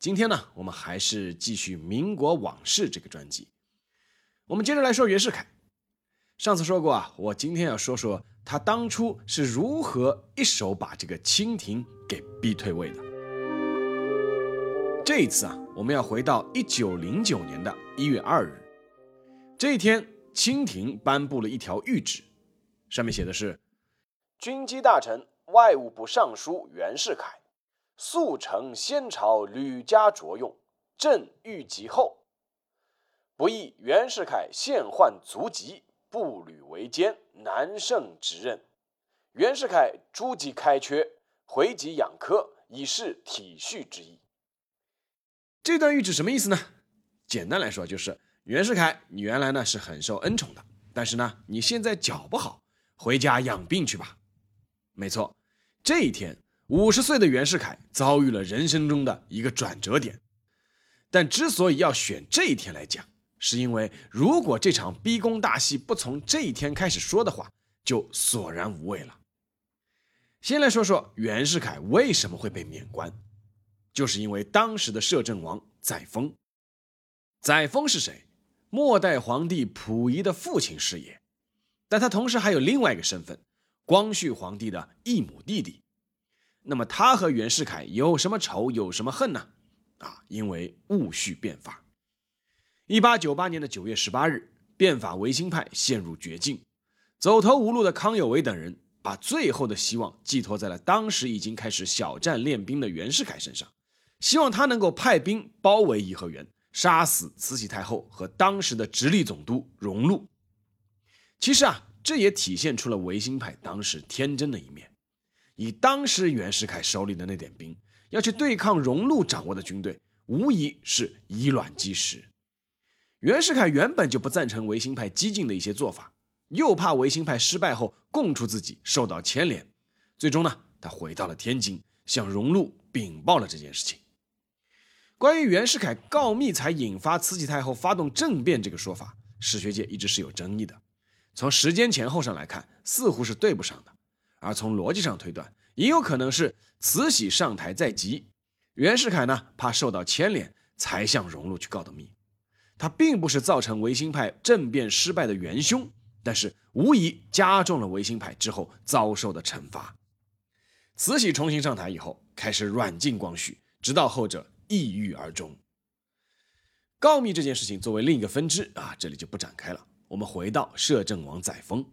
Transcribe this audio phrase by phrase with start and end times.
[0.00, 3.48] 今天呢，我们还是继续《民国往事》这个专辑。
[4.46, 5.44] 我们接着来说袁世凯。
[6.36, 13.02] 上次说过啊，我今天要说说他当初是如何一手把这个清廷给逼退位的。
[15.04, 18.62] 这一次啊，我们要回到一九零九年的一月二日。
[19.58, 22.22] 这一天，清廷颁布了一条谕旨，
[22.88, 23.58] 上面写的是
[24.38, 27.37] ：“军机大臣、外务部尚书袁世凯。”
[27.98, 30.56] 速成先朝吕家着用，
[30.96, 32.18] 朕欲及后。
[33.36, 38.64] 不意袁世凯现患足疾，步履维艰，难胜职任。
[39.32, 41.06] 袁世凯诸疾开缺，
[41.44, 44.20] 回籍养科，以示体恤之意。
[45.62, 46.56] 这段谕旨什么意思呢？
[47.26, 50.64] 简单来说，就是袁世凯，你原来呢是很受恩宠的，
[50.94, 52.62] 但是呢，你现在脚不好，
[52.94, 54.16] 回家养病去吧。
[54.92, 55.36] 没错，
[55.82, 56.36] 这一天。
[56.68, 60.20] 五十岁的袁世凯遭遇了人生中的一个转折点，
[61.10, 63.02] 但之所以要选这一天来讲，
[63.38, 67.50] 是因为如果这场逼宫大戏不从这一天开始说的话，
[67.84, 69.18] 就索然无味了。
[70.42, 73.10] 先来说说袁世凯为什么会被免官，
[73.94, 76.34] 就是因为当时的摄政王载沣。
[77.40, 78.26] 载沣是谁？
[78.68, 81.18] 末代皇帝溥仪的父亲是也，
[81.88, 83.40] 但他同时还有另外一个身份，
[83.86, 85.82] 光绪皇帝的异母弟弟。
[86.62, 89.48] 那么他和袁世凯有什么仇，有什么恨呢？
[89.98, 91.82] 啊，因为戊戌变法。
[92.86, 96.62] 一八九八年的九月十八日，变法维新派陷入绝境，
[97.18, 103.68] 走投无路的康有为等人把最后的希望寄托在了当时已经开始小站练兵的袁世凯身上，
[104.20, 110.28] 希望他能够派兵包围颐和园，杀死慈禧太后和当时的直隶总督荣禄。
[111.40, 114.90] 其实啊，这也体现出了维新派当时天真的一面。
[115.58, 117.76] 以当时袁世凯手里的那点兵，
[118.10, 122.28] 要去对抗荣禄掌握的军队，无疑是以卵击石。
[123.18, 126.12] 袁世凯原本就不赞成维新派激进的一些做法，
[126.50, 129.66] 又怕维新派失败后供出自己受到牵连，
[130.16, 133.98] 最终呢，他回到了天津，向荣禄禀报了这件事情。
[135.16, 140.80] 关于袁世凯告密才引发慈禧太后发动政变这个说法，史学界一直是有争议的。
[141.34, 143.97] 从时间前后上来看，似乎是对不上的。
[144.40, 148.28] 而从逻辑上推断，也有可能是慈禧上台在即，
[148.74, 152.12] 袁世凯呢怕受到牵连，才向荣禄去告的密。
[152.76, 155.90] 他并不是造成维新派政变失败的元凶，
[156.22, 159.96] 但是无疑加重了维新派之后遭受的惩罚。
[160.94, 165.56] 慈禧重新上台以后，开始软禁光绪，直到后者抑郁而终。
[167.00, 169.86] 告密这件事情作为另一个分支啊，这里就不展开了。
[170.08, 171.84] 我们回到摄政王载沣。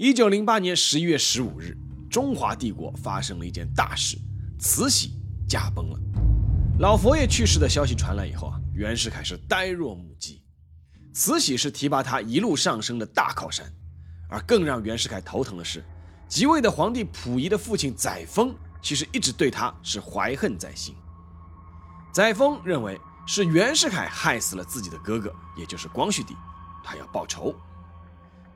[0.00, 1.76] 一九零八年十一月十五日，
[2.08, 4.16] 中华帝国发生了一件大事，
[4.56, 5.10] 慈禧
[5.48, 5.98] 驾崩了。
[6.78, 10.40] 老佛爷去世的消息传来以后啊，袁世凯是呆若木鸡。
[11.12, 13.66] 慈禧是提拔他一路上升的大靠山，
[14.30, 15.84] 而更让袁世凯头疼的是，
[16.28, 20.94] 即位的皇帝溥仪的父亲载沣其实一直对他是怀恨在心。
[22.12, 26.36] 载沣认为是袁世凯害死了自己的哥哥，也就是光绪帝，
[26.84, 27.52] 他要报仇。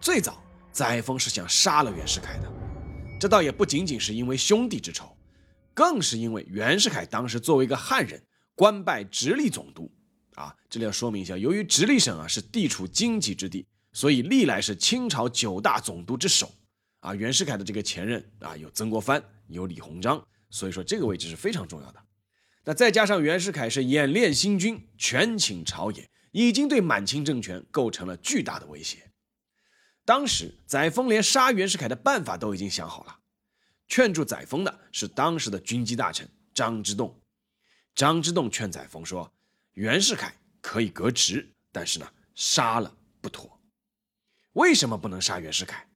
[0.01, 0.41] 最早。
[0.73, 2.51] 载沣是想杀了袁世凯的，
[3.21, 5.15] 这倒也不仅仅是因为兄弟之仇，
[5.75, 8.21] 更是因为袁世凯当时作为一个汉人，
[8.55, 9.93] 官拜直隶总督。
[10.35, 16.51] 啊，这里要说明一下，由于直隶省啊是地处荆棘之地，所以历来是清朝九大总督之首。
[17.01, 22.01] 啊，袁世凯的这个前任啊有曾国藩，有李鸿章，所以说这个位置是非常重要的。
[22.65, 29.12] 那再加上袁世凯是演练新军，权倾朝野，已经对满清政权构成了巨大的威胁。
[30.05, 33.19] 当时载沣连杀袁世凯的办法都已经想好了，
[33.87, 37.21] 劝住载沣的是当时的军机大臣张之洞。
[37.95, 39.33] 张之洞劝载沣说
[39.75, 43.61] ：“袁世凯可以革职，但是呢，杀了不妥。
[44.55, 45.87] 为什么不能杀袁世凯？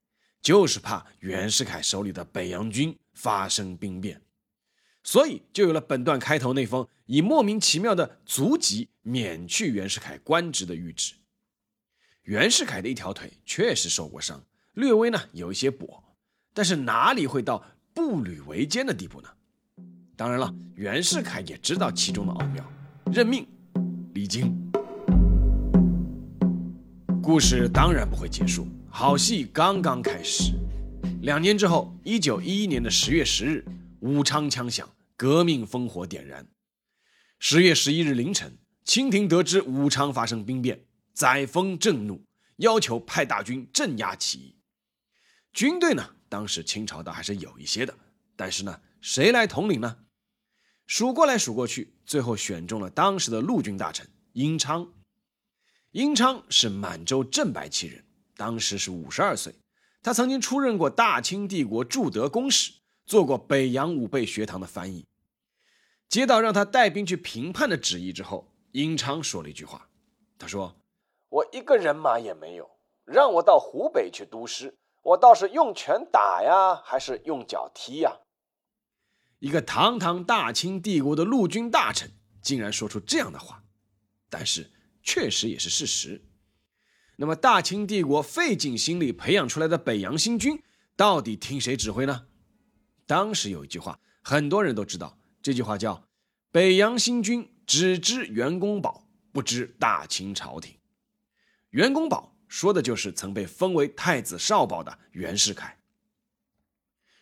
[0.40, 4.22] 就是怕袁世凯手里的北洋军发生兵变，
[5.02, 11.14] 所以就有了本段开头那封以莫名其妙的足疾免去袁世凯官职的谕旨。”
[12.26, 14.43] 袁世凯的一条腿确实受过伤，
[14.73, 16.00] 略微呢有一些跛，
[16.52, 17.62] 但是哪里会到
[17.94, 19.28] 步履维艰的地步呢？
[20.17, 22.69] 当然了，袁世凯也知道其中的奥妙，
[23.12, 23.46] 任命，
[24.12, 24.52] 离京。
[27.23, 30.52] 故事当然不会结束，好戏刚刚开始。
[31.23, 33.64] 两年之后，一九一一年的十月十日，
[34.00, 36.44] 武昌枪响，革命烽火点燃。
[37.38, 40.81] 十月十一日凌晨，清廷得知武昌发生兵变，
[41.16, 42.22] 载沣震怒，
[42.56, 44.56] 要求派大军镇压起义。
[45.54, 47.98] 军队呢，当时清朝倒还是有一些的，
[48.36, 50.04] 但是呢，谁来统领呢？
[50.86, 54.92] 数过来数过去，最后选中了当时的陆军大臣英昌。
[55.92, 58.04] 英昌是满洲正白旗人，
[58.36, 59.54] 当时是五十二岁。
[60.02, 62.74] 他曾经出任过大清帝国驻德公使，
[63.06, 65.06] 做过北洋武备学堂的翻译。
[66.10, 69.88] 接到让他带兵去平叛的旨意之后，英昌说了一句话
[70.38, 70.78] ：“他说，
[71.28, 72.70] 我一个人马也没有，
[73.05, 78.17] 让我到湖北去督师，我倒是用拳打呀，还是用脚踢呀？”
[79.40, 83.62] 一个堂堂大清帝国的陆军大臣竟然说出这样的话，
[84.31, 86.25] 但是确实也是事实。
[87.17, 90.62] 那么，大清帝国费尽心力培养出来的北洋新军，
[90.96, 92.26] 到底听谁指挥呢？
[93.06, 96.08] 当时有一句话，很多人都知道，这句话叫
[96.50, 100.75] “北洋新军只知袁公宝，不知大清朝廷”。
[101.70, 105.78] 袁公宝说的就是曾被封为太子少保的袁世凯。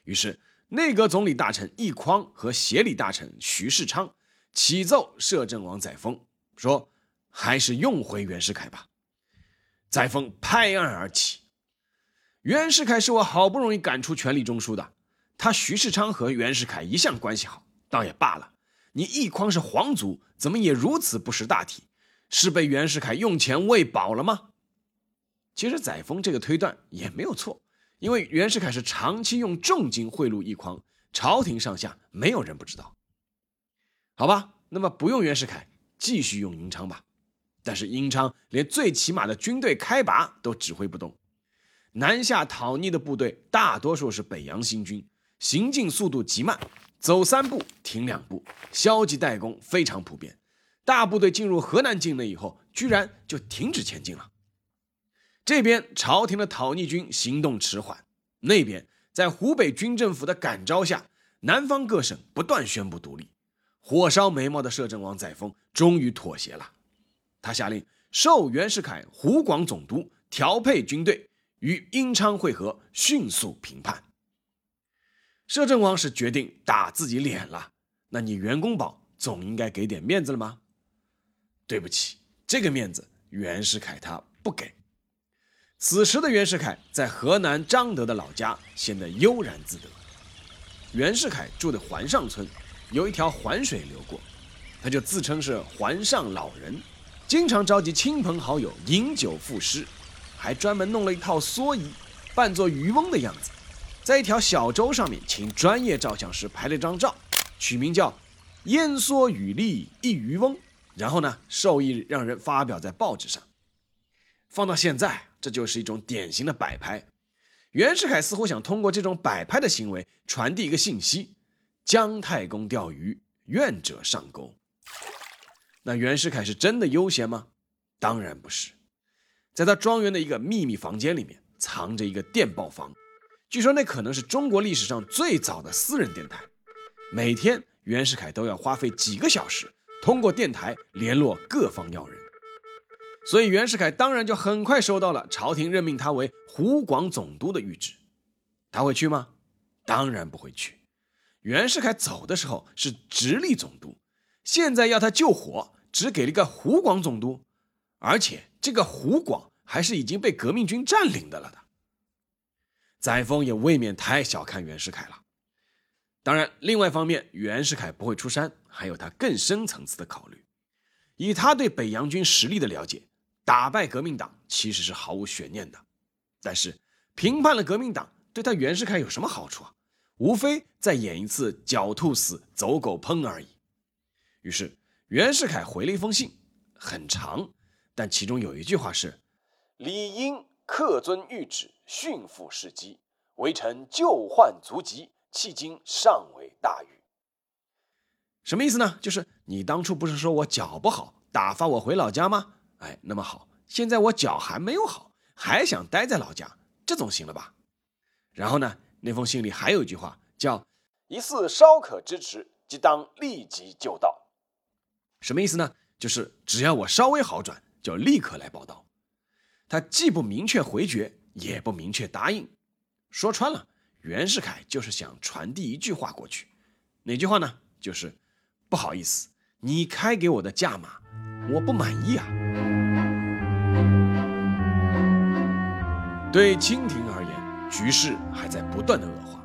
[0.05, 0.41] 于是。
[0.69, 4.13] 内阁总理大臣奕匡和协理大臣徐世昌
[4.53, 6.19] 启奏摄政王载沣
[6.57, 6.91] 说
[7.31, 8.89] ：“还是用回袁世凯吧。”
[9.89, 11.43] 载沣拍案而起
[12.43, 14.95] ：“袁世凯是我好不容易赶出权力中枢的，
[15.39, 18.55] 他徐世昌和袁世凯一向关系好，倒也罢了。
[18.95, 21.85] 你奕匡是皇族，怎么也如此不识大体？
[22.37, 24.49] 是被袁世凯用钱喂饱了吗？”
[25.55, 27.63] 其实载沣这个推断也没有错。
[28.01, 30.83] 因为袁世凯是长期用重金贿赂一匡，
[31.13, 32.97] 朝廷上下没有人不知道。
[34.17, 37.05] 好吧，那么不用袁世凯，继续用英昌吧。
[37.63, 41.17] 但是英昌连最起码的军队开拔都指挥不动，
[41.93, 45.09] 南下讨逆的部队大多数是北洋新军，
[45.39, 46.59] 行进速度极慢，
[46.99, 50.37] 走三步停两步，消极怠工非常普遍。
[50.85, 54.31] 大部队进入河南境内以后，居然就停止前进了。
[55.45, 58.05] 这边朝廷的讨逆军行动迟缓，
[58.41, 61.07] 那边在湖北军政府的感召下，
[61.41, 63.31] 南方各省不断宣布独立。
[63.81, 66.73] 火烧眉毛的摄政王载沣终于妥协了，
[67.43, 71.29] 他下令授袁世凯湖广总督，调配军队，
[71.59, 74.05] 与英昌会合，迅速平叛。
[75.47, 77.73] 摄政王是决定打自己脸了，
[78.09, 80.61] 那你袁公宝总应该给点面子了吗？
[81.67, 82.17] 对不起，
[82.47, 84.73] 这个面子袁世凯他不给。
[85.79, 89.89] 此时的袁世凯在河南张德的老家显得悠然自得。
[90.93, 92.47] 袁世凯住的环上村，
[92.91, 94.21] 有一条环水流过，
[94.83, 96.81] 他就自称是环上老人，
[97.27, 99.87] 经常召集亲朋好友饮酒赋诗，
[100.37, 101.91] 还专门弄了一套蓑衣，
[102.35, 103.51] 扮作渔翁的样子，
[104.03, 107.15] 在一条小舟上面请专业照相师拍了张照，
[107.59, 108.17] 取名叫
[108.65, 110.57] “烟蓑雨笠一渔翁”，
[110.97, 113.43] 然后呢授意让人发表在报纸上。
[114.49, 115.29] 放到现在。
[115.45, 117.07] 这就是一种典型的摆拍，
[117.73, 121.35] 袁世凯似乎想通过这种摆拍的行为传递一个信息：
[121.85, 124.55] 姜太公钓鱼，愿者上钩。
[125.83, 127.49] 那袁世凯是真的悠闲吗？
[127.99, 128.73] 当然不是，
[129.53, 132.95] 在他庄园的一个秘密房间里面藏着一个电报房，
[133.51, 136.43] 据说那可能是中国历史上最早的私人电台。
[137.13, 139.71] 每天袁世凯都要花费几个小时
[140.05, 142.21] 通过电台联络各方要人。
[143.25, 147.95] 所以袁世凯当然就很快收到了朝廷任命他为湖广总督的谕旨，
[148.71, 149.29] 他会去吗？
[149.87, 150.79] 当然不会去。
[151.41, 153.97] 袁世凯走的时候是直隶总督，
[154.45, 157.41] 现在要他救火，只给了个湖广总督，
[157.99, 161.59] 而且这个湖广还是已经被革命军占领的了的。
[163.01, 165.23] 载沣也未免太小看袁世凯了。
[166.23, 170.45] 当然，另外一方面，袁世凯不会出山，还有他更深层次的考虑。
[171.17, 173.07] 以他对北洋军实力的了解。
[173.45, 175.79] 打败革命党其实是毫无悬念的，
[176.41, 176.81] 但是
[177.15, 179.75] 平叛了革命党对他袁世凯有什么好处啊？
[180.17, 183.49] 无非再演一次狡兔死，走狗烹而已。
[184.41, 184.75] 于是
[185.09, 186.35] 袁世凯回了一封信，
[186.73, 187.53] 很长，
[187.95, 189.21] 但其中有一句话是
[189.77, 192.99] ：“理应恪遵谕旨，训复事机，
[193.35, 197.04] 微臣救患足疾，迄今尚为大愈。”
[198.45, 198.99] 什么意思呢？
[199.01, 202.55] 就是你当初不是说我脚不好，打发我回老家吗？
[202.79, 207.55] 哎，那么好，现在我脚还没有好，还想待在老家，这总行了吧？
[208.33, 210.63] 然后呢，那封信里还有一句话，叫
[211.09, 214.29] “疑似稍可支持，即当立即就到”。
[215.23, 215.75] 什么意思呢？
[215.99, 218.85] 就是只要我稍微好转，就立刻来报道。
[219.69, 222.47] 他既不明确回绝，也不明确答应。
[223.11, 223.67] 说穿了，
[224.03, 226.49] 袁世凯就是想传递一句话过去，
[227.05, 227.61] 哪句话呢？
[227.81, 228.15] 就是
[228.69, 229.29] 不好意思，
[229.61, 230.89] 你开给我的价码，
[231.53, 232.27] 我不满意啊。
[236.33, 239.41] 对清廷而言，局势还在不断的恶化。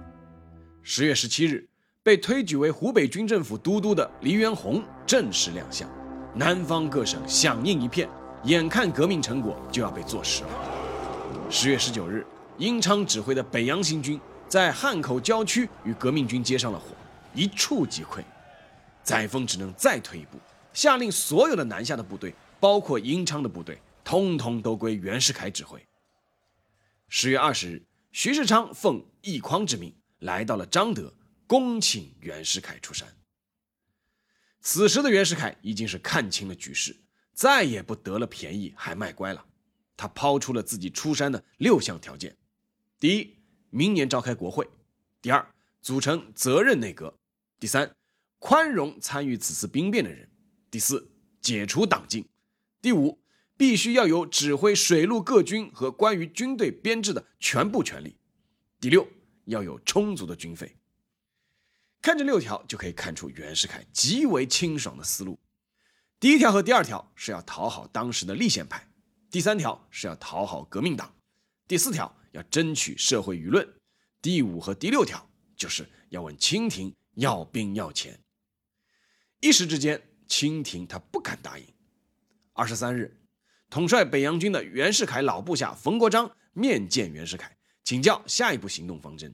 [0.82, 1.68] 十月十七日，
[2.02, 5.88] 被推举为湖北军政府都督的黎元洪正式亮相，
[6.34, 8.10] 南方各省响应一片，
[8.46, 10.50] 眼看革命成果就要被坐实了。
[11.52, 12.26] 十月十九日，
[12.58, 16.88] 英昌指挥的北洋新军在汉口郊区与革命军接上了火，
[17.36, 18.24] 一触即溃。
[19.04, 20.40] 载沣只能再退一步，
[20.74, 25.84] 下令所有的南下的部队，包括英昌的部队，通通都归袁世凯指挥。
[27.08, 31.14] 十月二十日，徐世昌奉奕匡之命来到了张德，
[31.48, 33.08] 恭请袁世凯出山。
[34.62, 36.96] 此时的袁世凯已经是看清了局势，
[37.34, 39.46] 再也不得了便宜还卖乖了。
[39.96, 42.38] 他抛出了自己出山的六项条件：
[43.00, 43.38] 第一，
[43.70, 44.66] 明年召开国会；
[45.22, 45.46] 第二，
[45.82, 47.14] 组成责任内阁；
[47.60, 47.96] 第三，
[48.40, 50.28] 宽容参与此次兵变的人；
[50.72, 52.24] 第四，解除党禁；
[52.82, 53.20] 第五。
[53.60, 58.16] 必须要有指挥水陆各军和关于军队编制的全部权利。
[58.80, 59.06] 第六，
[59.44, 60.78] 要有充足的军费。
[62.02, 65.38] 看这六条就可以看出袁世凯极为清爽的思路。
[66.22, 68.90] 第一条和第二条是要讨好当时的立宪派，
[69.30, 71.14] 第三条是要讨好革命党，
[71.68, 73.68] 第四条要争取社会舆论，
[74.22, 78.18] 第五和第六条就是要问清廷要兵要钱。
[79.40, 81.66] 一时之间，清廷他不敢答应。
[82.54, 83.16] 二十三日。
[83.70, 89.32] 统帅北洋军的袁世凯老部下冯国璋面见袁世凯，请教下一步行动方针。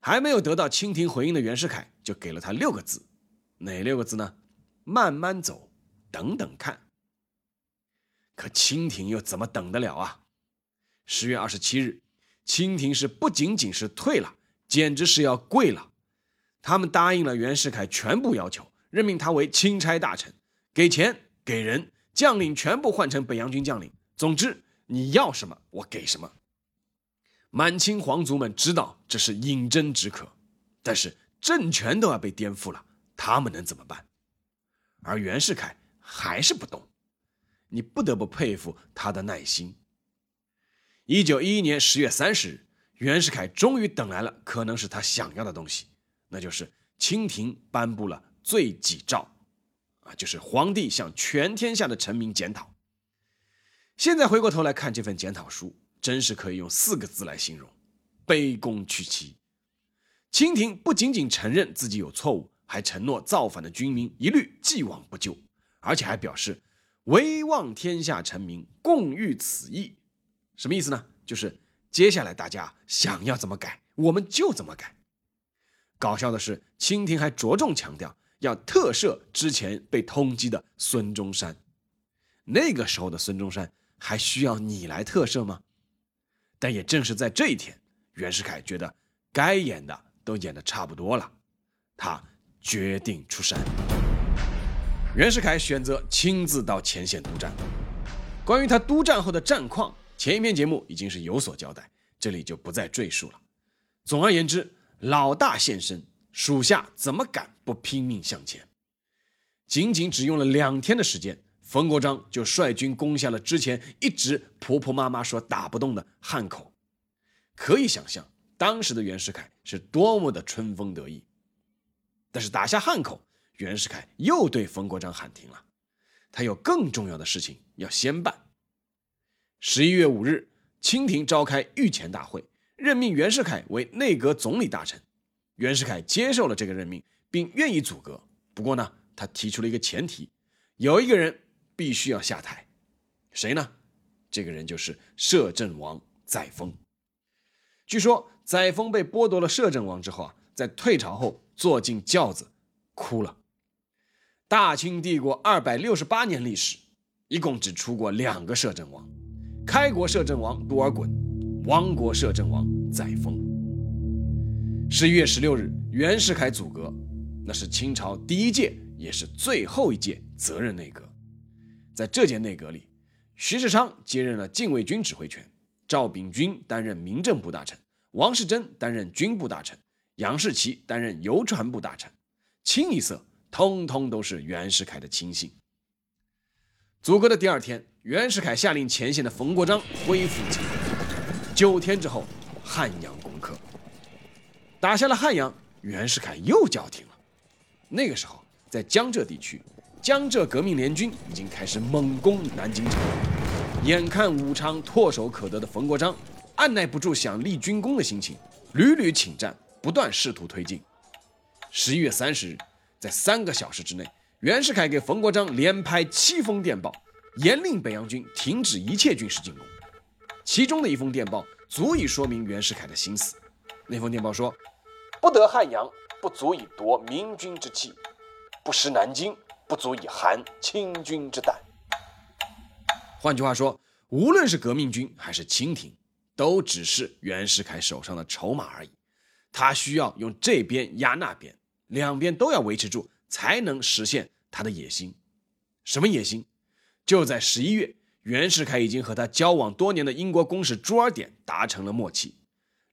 [0.00, 3.06] 还没有得到清廷回应的袁世凯就给了他六个字，
[3.58, 4.38] 哪六个字呢？
[4.84, 5.70] 慢慢走，
[6.10, 6.88] 等等看。
[8.34, 10.22] 可清廷又怎么等得了啊？
[11.04, 12.00] 十月二十七日，
[12.46, 14.34] 清廷是不仅仅是退了，
[14.66, 15.92] 简直是要跪了。
[16.62, 20.32] 他们答应了袁世凯全部要求，任命他为钦差大臣，
[20.72, 21.90] 给钱给人。
[22.14, 23.90] 将领全部换成北洋军将领。
[24.16, 26.30] 总之，你要什么，我给什么。
[27.48, 30.30] 满清皇族们知道这是饮鸩止渴，
[30.82, 32.84] 但是政权都要被颠覆了，
[33.16, 34.06] 他们能怎么办？
[35.00, 36.86] 而袁世凯还是不动。
[37.68, 39.74] 你不得不佩服他的耐心。
[41.06, 42.66] 一九一一年十月三十日，
[42.98, 45.86] 袁世凯终于等来了可能是他想要的东西，
[46.28, 49.28] 那就是清廷颁布了罪己诏。
[50.00, 52.74] 啊，就是皇帝向全天下的臣民检讨。
[53.96, 57.70] 现在回过头来看这份检讨书，真是可以用四个字来形容：
[58.26, 59.36] 卑躬屈膝。
[60.32, 65.36] 清廷不仅仅承认自己有错误，还承诺造反的军民一律既往不咎，
[65.78, 66.60] 而且还表示
[67.04, 69.94] 唯望天下臣民共御此意。
[70.56, 71.06] 什么意思呢？
[71.24, 74.96] 就是接下来大家想要怎么改，我们就怎么改。
[75.98, 78.16] 搞笑的是，清廷还着重强调。
[78.42, 81.56] 要特赦之前被通缉的孙中山，
[82.44, 85.60] 那个时候的孙中山还需要你来特赦吗？
[86.58, 87.80] 但也正是在这一天，
[88.14, 88.92] 袁世凯觉得
[89.32, 91.30] 该演的都演的差不多了，
[91.96, 92.20] 他
[92.60, 93.56] 决定出山。
[95.16, 97.52] 袁世凯选择亲自到前线督战。
[98.44, 103.40] 关于他督战后的战况，前一篇节目已经是有所交代，这里就不再赘述了。
[104.04, 104.68] 总而言之，
[104.98, 106.02] 老大现身。
[106.32, 108.66] 属下怎么敢不拼命向前？
[109.66, 116.74] 仅仅只用了两天的时间，冯国璋就率军攻下了之前一直婆婆妈妈说打不动的汉口。
[117.54, 121.24] 可以想象，当时的袁世凯是多么的春风得意。
[122.30, 123.24] 但是打下汉口，
[123.58, 125.64] 袁世凯又对冯国璋喊停了，
[126.30, 128.46] 他有更重要的事情要先办。
[129.60, 132.44] 十一月五日，清廷召开御前大会，
[132.76, 135.00] 任命袁世凯为内阁总理大臣。
[135.62, 137.00] 袁世凯接受了这个任命，
[137.30, 138.20] 并愿意阻隔。
[138.52, 140.28] 不过呢，他提出了一个前提：
[140.76, 141.38] 有一个人
[141.76, 142.66] 必须要下台。
[143.30, 143.70] 谁呢？
[144.28, 146.72] 这个人就是摄政王载沣。
[147.86, 152.50] 据说载沣被剥夺了摄政王之后啊，在退朝后坐进轿子，
[152.94, 153.36] 哭了。
[154.48, 156.76] 大清帝国二百六十八年历史，
[157.28, 159.08] 一共只出过两个摄政王：
[159.64, 161.08] 开国摄政王多尔衮，
[161.68, 163.51] 亡国摄政王载沣。
[164.94, 166.92] 十一月十六日，袁世凯组阁，
[167.46, 171.02] 那是清朝第一届也是最后一届责任内阁。
[171.94, 172.86] 在这届内阁里，
[173.34, 175.50] 徐世昌接任了禁卫军指挥权，
[175.88, 177.78] 赵秉钧担任民政部大臣，
[178.10, 179.78] 王士祯担任军部大臣，
[180.16, 182.12] 杨士奇担任邮传部大臣，
[182.62, 185.50] 清一色通通都是袁世凯的亲信。
[187.00, 191.54] 阻隔的第二天，袁世凯下令前线的冯国璋恢复进攻。
[191.54, 192.26] 九天之后，
[192.62, 193.31] 汉阳攻，
[194.82, 197.12] 打下了汉阳，袁世凯又叫停了。
[197.88, 199.62] 那个时候，在江浙地区，
[200.02, 203.00] 江浙革命联军已经开始猛攻南京城。
[203.84, 206.12] 眼看武昌唾手可得的冯国璋，
[206.56, 208.36] 按耐不住想立军功的心情，
[208.72, 210.82] 屡屡请战，不断试图推进。
[211.70, 212.58] 十一月三十日，
[212.98, 214.04] 在三个小时之内，
[214.40, 216.92] 袁世凯给冯国璋连拍七封电报，
[217.36, 219.64] 严令北洋军停止一切军事进攻。
[220.44, 223.36] 其中的一封电报足以说明袁世凯的心思。
[223.86, 224.52] 那封电报说
[225.22, 225.88] ：“不得汉阳。”
[226.22, 227.92] 不足以夺明君之气，
[228.62, 229.36] 不失南京，
[229.66, 231.60] 不足以寒清君之胆。
[233.18, 235.92] 换句话说，无论是革命军还是清廷，
[236.36, 238.92] 都只是袁世凯手上的筹码而已。
[239.50, 245.12] 他需要用这边压那边，两边都要维持住，才能实现他的野心。
[245.82, 246.44] 什么野心？
[247.04, 252.36] 就在十一月，袁世凯已经和他交往多年的英国公使朱尔典达成了默契，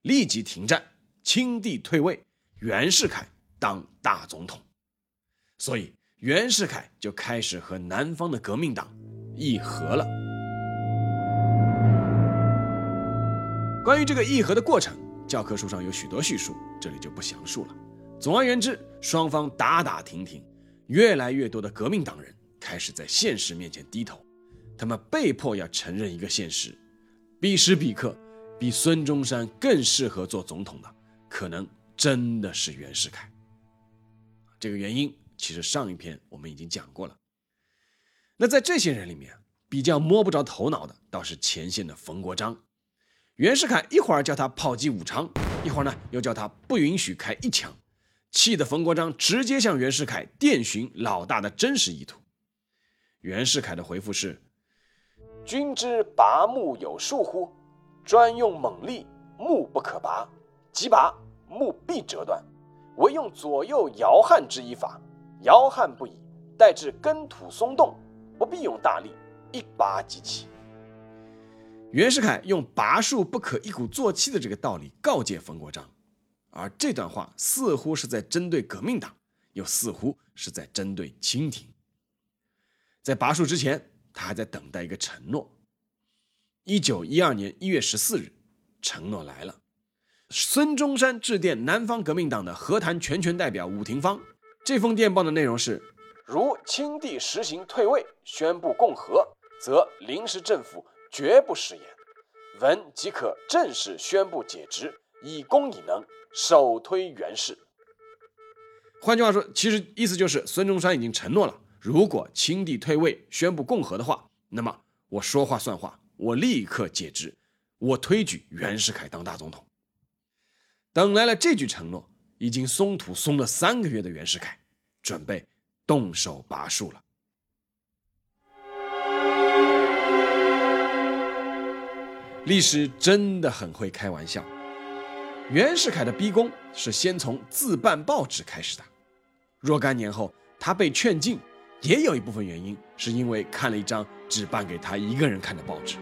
[0.02, 0.89] 立即停战，
[1.32, 2.20] 清帝退位。
[2.58, 3.24] 袁世凯
[3.56, 4.60] 当大总统，
[5.58, 8.92] 所以袁世凯就开始和南方的革命党
[9.36, 10.04] 议和了。
[13.84, 17.76] 关于这个议和的过程，教科书上有许多叙述，这里就不详述了。
[18.18, 20.44] 总而言之，双方打打停停，
[20.88, 24.20] 越来越多的革命党人开始在现实面前低头，
[24.76, 26.76] 他们被迫要承认一个现实：
[27.40, 28.18] 彼时彼刻，
[28.58, 30.92] 比孙中山更适合做总统的，
[31.30, 31.66] 可能。
[31.96, 33.30] 真的是袁世凯，
[34.58, 37.14] 这个原因其实上一篇我们已经讲过了。
[38.38, 39.36] 那在这些人里面，
[39.68, 42.56] 比较摸不着头脑的倒是前线的冯国璋。
[43.34, 45.28] 袁世凯一会儿叫他炮击武昌，
[45.62, 47.70] 一会儿呢又叫他不允许开一枪，
[48.30, 52.18] 气得冯国璋直接向袁世凯电询老大的真实意图。
[53.20, 54.40] 袁世凯的回复是
[55.44, 57.52] ：“君之拔木有术乎？
[58.06, 59.06] 专用猛力，
[59.38, 60.26] 木不可拔，
[60.72, 61.14] 即拔。”
[61.52, 62.40] 木必折断，
[62.98, 65.00] 唯用左右摇撼之一法，
[65.42, 66.16] 摇撼不已，
[66.56, 67.98] 待至根土松动，
[68.38, 69.10] 不必用大力，
[69.50, 70.46] 一拔即起。
[71.90, 75.90] 袁世凯用拔树不可一鼓作气的这个道理告诫冯国璋，
[76.50, 79.12] 而这段话似乎是在针对革命党，
[79.54, 81.68] 又似乎是在针对清廷。
[83.02, 85.50] 在拔树之前，他还在等待一个承诺。
[86.62, 88.32] 一九一二年一月十四日，
[88.80, 89.59] 承诺来了。
[90.32, 94.20] 孙中山致电南方革命党的和谈全权代表伍廷芳，
[94.64, 95.82] 这封电报的内容是：
[96.24, 99.26] 如清帝实行退位，宣布共和，
[99.60, 101.84] 则临时政府绝不食言。
[102.60, 106.00] 文即可正式宣布解职，以功以能，
[106.32, 107.58] 首推袁氏。
[109.00, 117.34] 换句话说，其实意思就是孙中山已经承诺了，如果清帝退位，宣布共和的话，那么我说话算话，我立刻解职，
[117.78, 119.64] 我推举袁世凯当大总统。
[120.92, 122.04] 等来了这句承诺，
[122.38, 124.58] 已经松土松了三个月的袁世凯，
[125.00, 125.46] 准备
[125.86, 127.00] 动手拔树了。
[132.44, 134.44] 历史真的很会开玩笑。
[135.48, 138.82] 袁世凯的逼宫是先从自办报纸开始的，
[139.60, 141.38] 若干年后他被劝进，
[141.82, 145.98] 也有一部分原因是因为看了一张只办给他一个人看的报纸。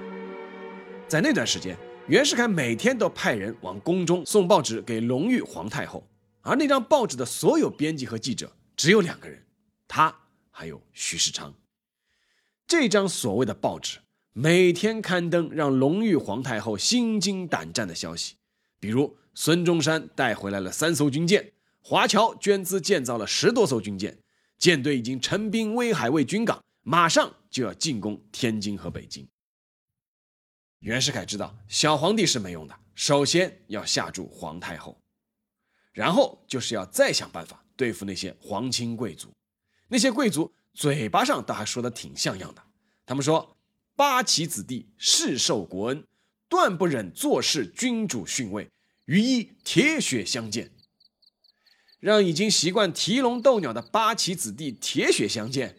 [1.06, 1.76] 在那段时间。
[2.08, 6.08] 袁世凯每天都派人往宫中送报纸给隆裕皇太后，
[6.40, 9.44] 而那张报纸的所有编辑和记者只有两个人，
[9.86, 10.18] 他
[10.50, 11.52] 还有徐世昌。
[12.66, 13.98] 这张所谓的报纸
[14.32, 18.36] 每天刊登让隆裕皇太后心惊胆战的消息，
[18.80, 24.16] 比如孙中山带回来了三艘军舰，华侨捐资建造了十多艘军舰，
[24.56, 29.28] 舰队已经陈兵威海卫军港，马上就要进攻天津和北京。
[30.80, 35.00] 袁世凯知道小皇帝是没用的，首先要下注皇太后，
[35.92, 39.32] 然后就是要再想办法对付那些皇亲贵族。
[39.88, 42.62] 那些贵族嘴巴上倒还说的挺像样的，
[43.04, 43.56] 他们说
[43.96, 46.06] 八旗子弟世受国恩，
[46.48, 48.70] 断不忍坐视君主逊位，
[49.06, 50.70] 予以铁血相见。
[51.98, 55.76] 让已经习惯提笼斗鸟的八旗子弟铁血相见，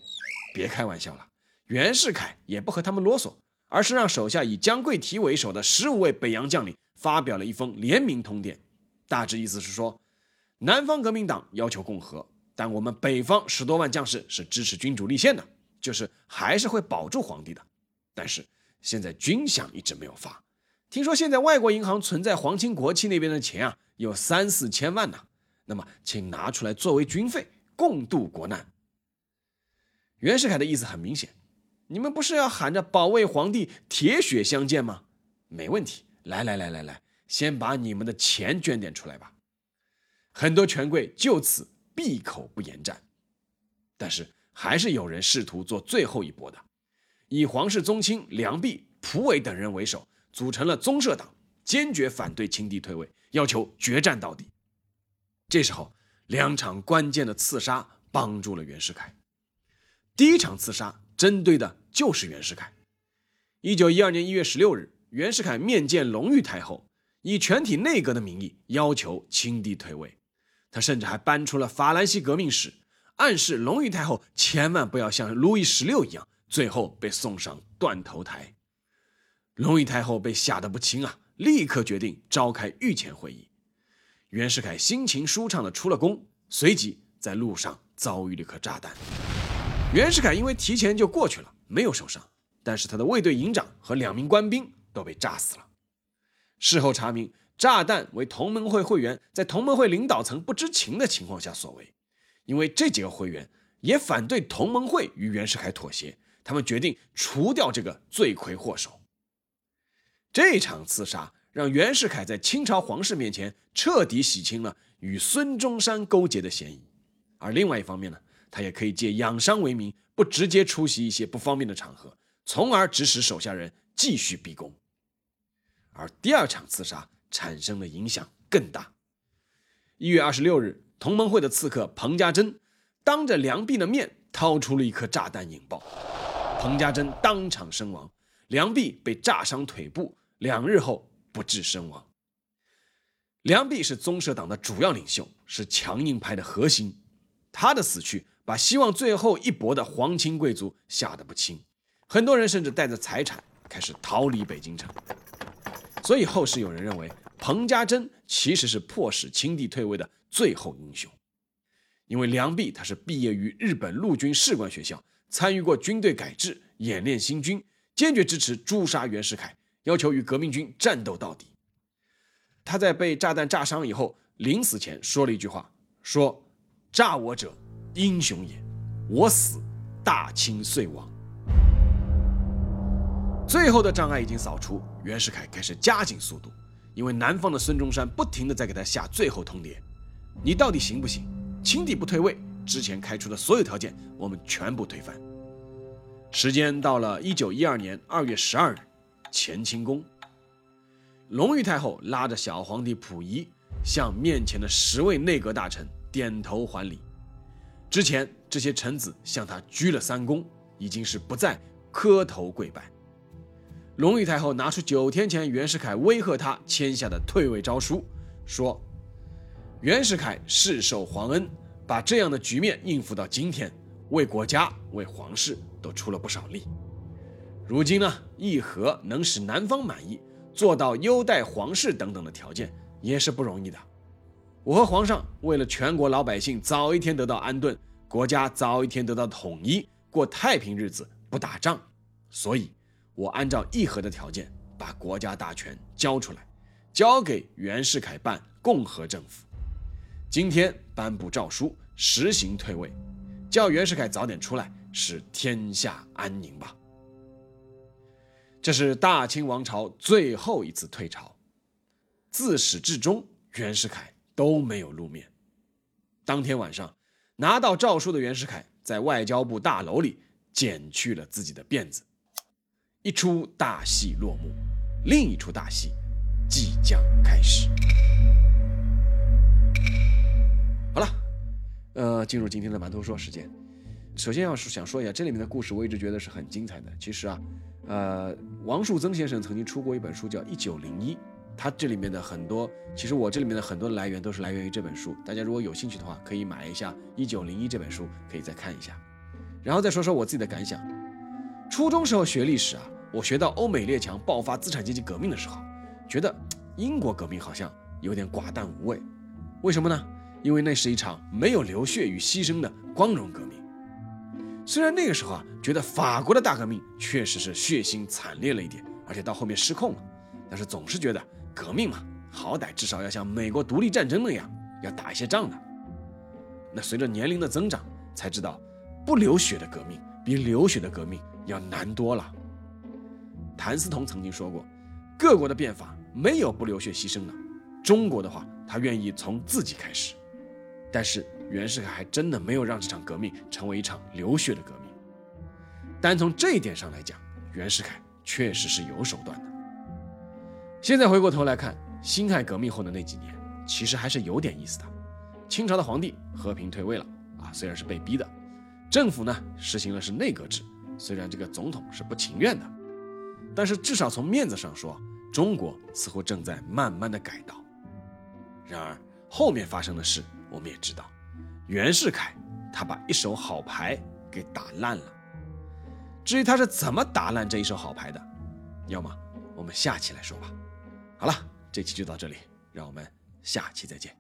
[0.54, 1.30] 别开玩笑了。
[1.68, 3.36] 袁世凯也不和他们啰嗦。
[3.69, 8.60] 而是让手下以江贵提为首的十五位北洋将领发表了一封联名通电，
[9.08, 9.99] 大致意思是说，
[10.58, 15.47] 南方革命党要求共和，但我们北方十多万将士是支持君主立宪的，
[15.79, 17.62] 就是还是会保住皇帝的。
[18.13, 18.45] 但是
[18.82, 20.43] 现在军饷一直没有发，
[20.89, 25.17] 听说现在外国银行存在皇亲国戚那边的钱啊，有三四千万呢。
[25.65, 28.67] 那么请拿出来作为军费，共度国难。
[30.17, 31.29] 袁世凯的意思很明显，
[31.91, 35.04] 你们不是要喊着保卫皇帝、铁血相见吗？
[35.47, 39.34] 没问题，来来来来来，先把你们的钱捐点出来吧。
[40.32, 43.02] 很多权贵就此闭口不言战，
[43.97, 46.58] 但是还是有人试图做最后一搏的，
[47.28, 54.52] 以皇室宗亲梁弼、蒲伟等人为首，组成了宗社党，坚决反对清帝退位，要求决战到底。
[55.47, 55.91] 这时候，
[56.28, 59.15] 两场关键的刺杀帮助了袁世凯。
[60.15, 62.71] 第一场刺杀针对的就是袁世凯。
[63.60, 66.88] 一九一二年一月十六日，袁世凯面见隆裕太后，
[67.23, 70.17] 以全体内阁的名义要求清帝退位。
[70.71, 72.71] 他甚至还搬出了法兰西革命史，
[73.17, 78.55] 暗示隆裕太后千万不要像路易十六一样，最后被送上断头台。
[79.55, 83.49] 隆裕太后被吓得不轻啊，立刻决定召开御前会议。
[84.29, 88.95] 袁世凯心情舒畅地出了宫，随即在路上遭遇了一颗炸弹。
[89.91, 92.23] 袁世凯因为提前就过去了，没有受伤，
[92.63, 95.65] 但是他的卫队营长和两名官兵都被炸死了。
[96.60, 101.95] 事后查明，炸弹为同盟会会员在同盟会领导层不知情的情况下所为，
[102.45, 103.49] 因为这几个会员
[103.82, 109.02] 也反对同盟会与袁世凯妥协，他们决定除掉这个罪魁祸首。
[110.32, 111.34] 这场刺杀。
[111.52, 116.80] 让袁世凯在清朝皇室面前彻底洗清了与孙中山勾结的嫌疑，
[117.39, 118.19] 而另外一方面呢，
[118.52, 124.74] 他也可以借养伤为名，不直接出席一些不方便的场合，从而指使手下人继续逼宫。
[125.92, 128.94] 而第二场刺杀产生的影响更大。
[129.98, 132.60] 一月二十六日，同盟会的刺客彭家珍
[133.04, 135.80] 当着梁弼的面掏出了一颗炸弹引爆，
[136.62, 138.12] 彭家珍当场身亡，
[138.48, 141.06] 梁弼被炸伤腿部，两日后。
[141.32, 142.04] 不治身亡。
[143.44, 147.00] 梁弼是宗社党的主要领袖，是强硬派的核心。
[147.52, 151.62] 他的死去把希望最后一搏的皇亲贵族吓得不轻，
[152.08, 154.90] 很多人甚至带着财产开始逃离北京城。
[156.04, 157.08] 所以后世有人认为，
[157.38, 161.12] 彭家珍其实是迫使清帝退位的最后英雄。
[162.08, 167.64] 因为梁弼他是毕业于日本陆军士官学校，参与过军队改制、演练新军，
[167.96, 169.56] 坚决支持诛杀袁世凯。
[169.84, 171.46] 要求与革命军战斗到底。
[172.66, 176.44] 他在被炸弹炸伤以后，临死前说了一句话：“说
[176.92, 177.56] 炸我者，
[177.93, 178.56] 英雄也；
[179.10, 179.62] 我死，
[180.04, 181.10] 大清遂亡。”
[183.47, 186.52] 最后的障碍已经扫除，袁世凯开始加紧速度，
[186.93, 189.75] 因为南方的孙中山不停的在给他下最后通牒
[190.43, 191.28] ：“你到底行不行？
[191.63, 195.19] 清帝不退位，之前开出的所有条件，我们全部推翻。”
[196.32, 198.78] 时间到了一九一二年二月十二日。
[199.32, 200.04] 乾清宫，
[201.30, 203.47] 隆裕太后拉着小皇帝溥仪，
[203.84, 206.99] 向面前的十位内阁大臣点头还礼。
[207.89, 210.43] 之前这些臣子向他鞠了三躬，
[210.78, 211.60] 已经是不再
[211.91, 212.89] 磕头跪拜。
[213.97, 218.06] 隆裕太后拿出九天前袁世凯威吓他签下的退位诏书，
[218.45, 218.80] 说
[219.82, 221.49] ：“袁世凯世受皇恩，
[221.88, 223.71] 把这样的局面应付到今天，
[224.12, 226.67] 为国家、为皇室都出了不少力。”
[227.67, 230.19] 如今呢，议和能使南方满意，
[230.54, 232.71] 做到优待皇室等等的条件，
[233.02, 233.78] 也是不容易的。
[234.69, 237.75] 我和皇上为了全国老百姓早一天得到安顿，
[238.08, 241.82] 国家早一天得到统一，过太平日子，不打仗，
[242.29, 242.71] 所以，
[243.15, 246.47] 我按照议和的条件，把国家大权交出来，
[246.93, 249.43] 交给袁世凯办共和政府。
[250.29, 252.93] 今天颁布诏书，实行退位，
[253.49, 256.75] 叫袁世凯早点出来，使天下安宁吧。
[258.62, 261.36] 这是大清王朝最后一次退朝，
[262.29, 265.28] 自始至终，袁世凯都没有露面。
[266.23, 266.95] 当天晚上，
[267.36, 270.17] 拿到诏书的袁世凯在外交部大楼里
[270.54, 272.02] 剪去了自己的辫子。
[273.02, 274.56] 一出大戏落幕，
[275.04, 275.91] 另一出大戏
[276.47, 277.67] 即将开始。
[280.93, 281.08] 好了，
[281.95, 283.52] 呃，进入今天的馒头说时间。
[284.15, 286.89] 首先要是想说一下这里面的故事，我一直觉得是很精彩的。
[286.97, 287.38] 其实啊。
[287.88, 291.15] 呃，王树增先生曾经出过一本书叫《一九零一》，
[291.62, 295.13] 他这里面的很多，其实我这里面的很多来源都是来源于这本书。
[295.26, 298.98] 大家如果有兴趣的话，可以买一下《一九零一》这本书，可以再看一下。
[299.62, 300.80] 然后再说说我自己的感想。
[301.69, 305.60] 初中时候学历史啊，我学到欧美列强爆发资产阶级革命的时候，
[306.08, 306.34] 觉得
[306.78, 307.69] 英国革命好像
[308.00, 309.02] 有点寡淡无味。
[309.62, 310.08] 为什么呢？
[310.41, 313.62] 因为那是一场没有流血与牺牲的光荣革命。
[314.65, 320.04] 虽然那个时候啊，觉得法国的大革命确实是血腥惨烈了一点，而且到后面失控了，
[320.50, 321.22] 但是总是觉得
[321.62, 324.50] 革命嘛，好歹至少要像美国独立战争那样，
[324.82, 325.58] 要打一些仗的。
[326.74, 327.84] 那随着年龄的增长，
[328.15, 328.58] 才知道
[329.06, 332.34] 不流血的革命比流血的革命要难多了。
[333.58, 334.65] 谭嗣同曾经说过，
[335.17, 337.34] 各国的变法没有不流血牺牲的，
[337.84, 340.15] 中国的话，他愿意从自己开始。
[340.93, 344.93] 但是袁世凯还真的没有让这场革命成为一场流血的革命。
[346.00, 347.19] 单从这一点上来讲，
[347.52, 349.45] 袁世凯确实是有手段的。
[350.82, 353.36] 现在回过头来看，辛亥革命后的那几年，
[353.68, 354.86] 其实还是有点意思的。
[355.50, 357.06] 清朝的皇帝和平退位了
[357.42, 358.28] 啊，虽然是被逼的，
[358.89, 360.62] 政府呢实行了是内阁制，
[360.98, 362.65] 虽然这个总统是不情愿的，
[363.54, 365.00] 但是至少从面子上说，
[365.34, 367.56] 中国似乎正在慢慢的改道。
[368.65, 368.98] 然而
[369.30, 371.04] 后面发生的事，我们也知道，
[371.68, 372.34] 袁世凯
[372.72, 375.04] 他把一手好牌给打烂了。
[376.24, 378.22] 至于他是怎么打烂这一手好牌的，
[378.88, 379.12] 要么
[379.56, 380.50] 我们下期来说吧。
[381.19, 381.36] 好了，
[381.69, 382.38] 这期就到这里，
[382.71, 383.05] 让我们
[383.43, 384.15] 下期再见。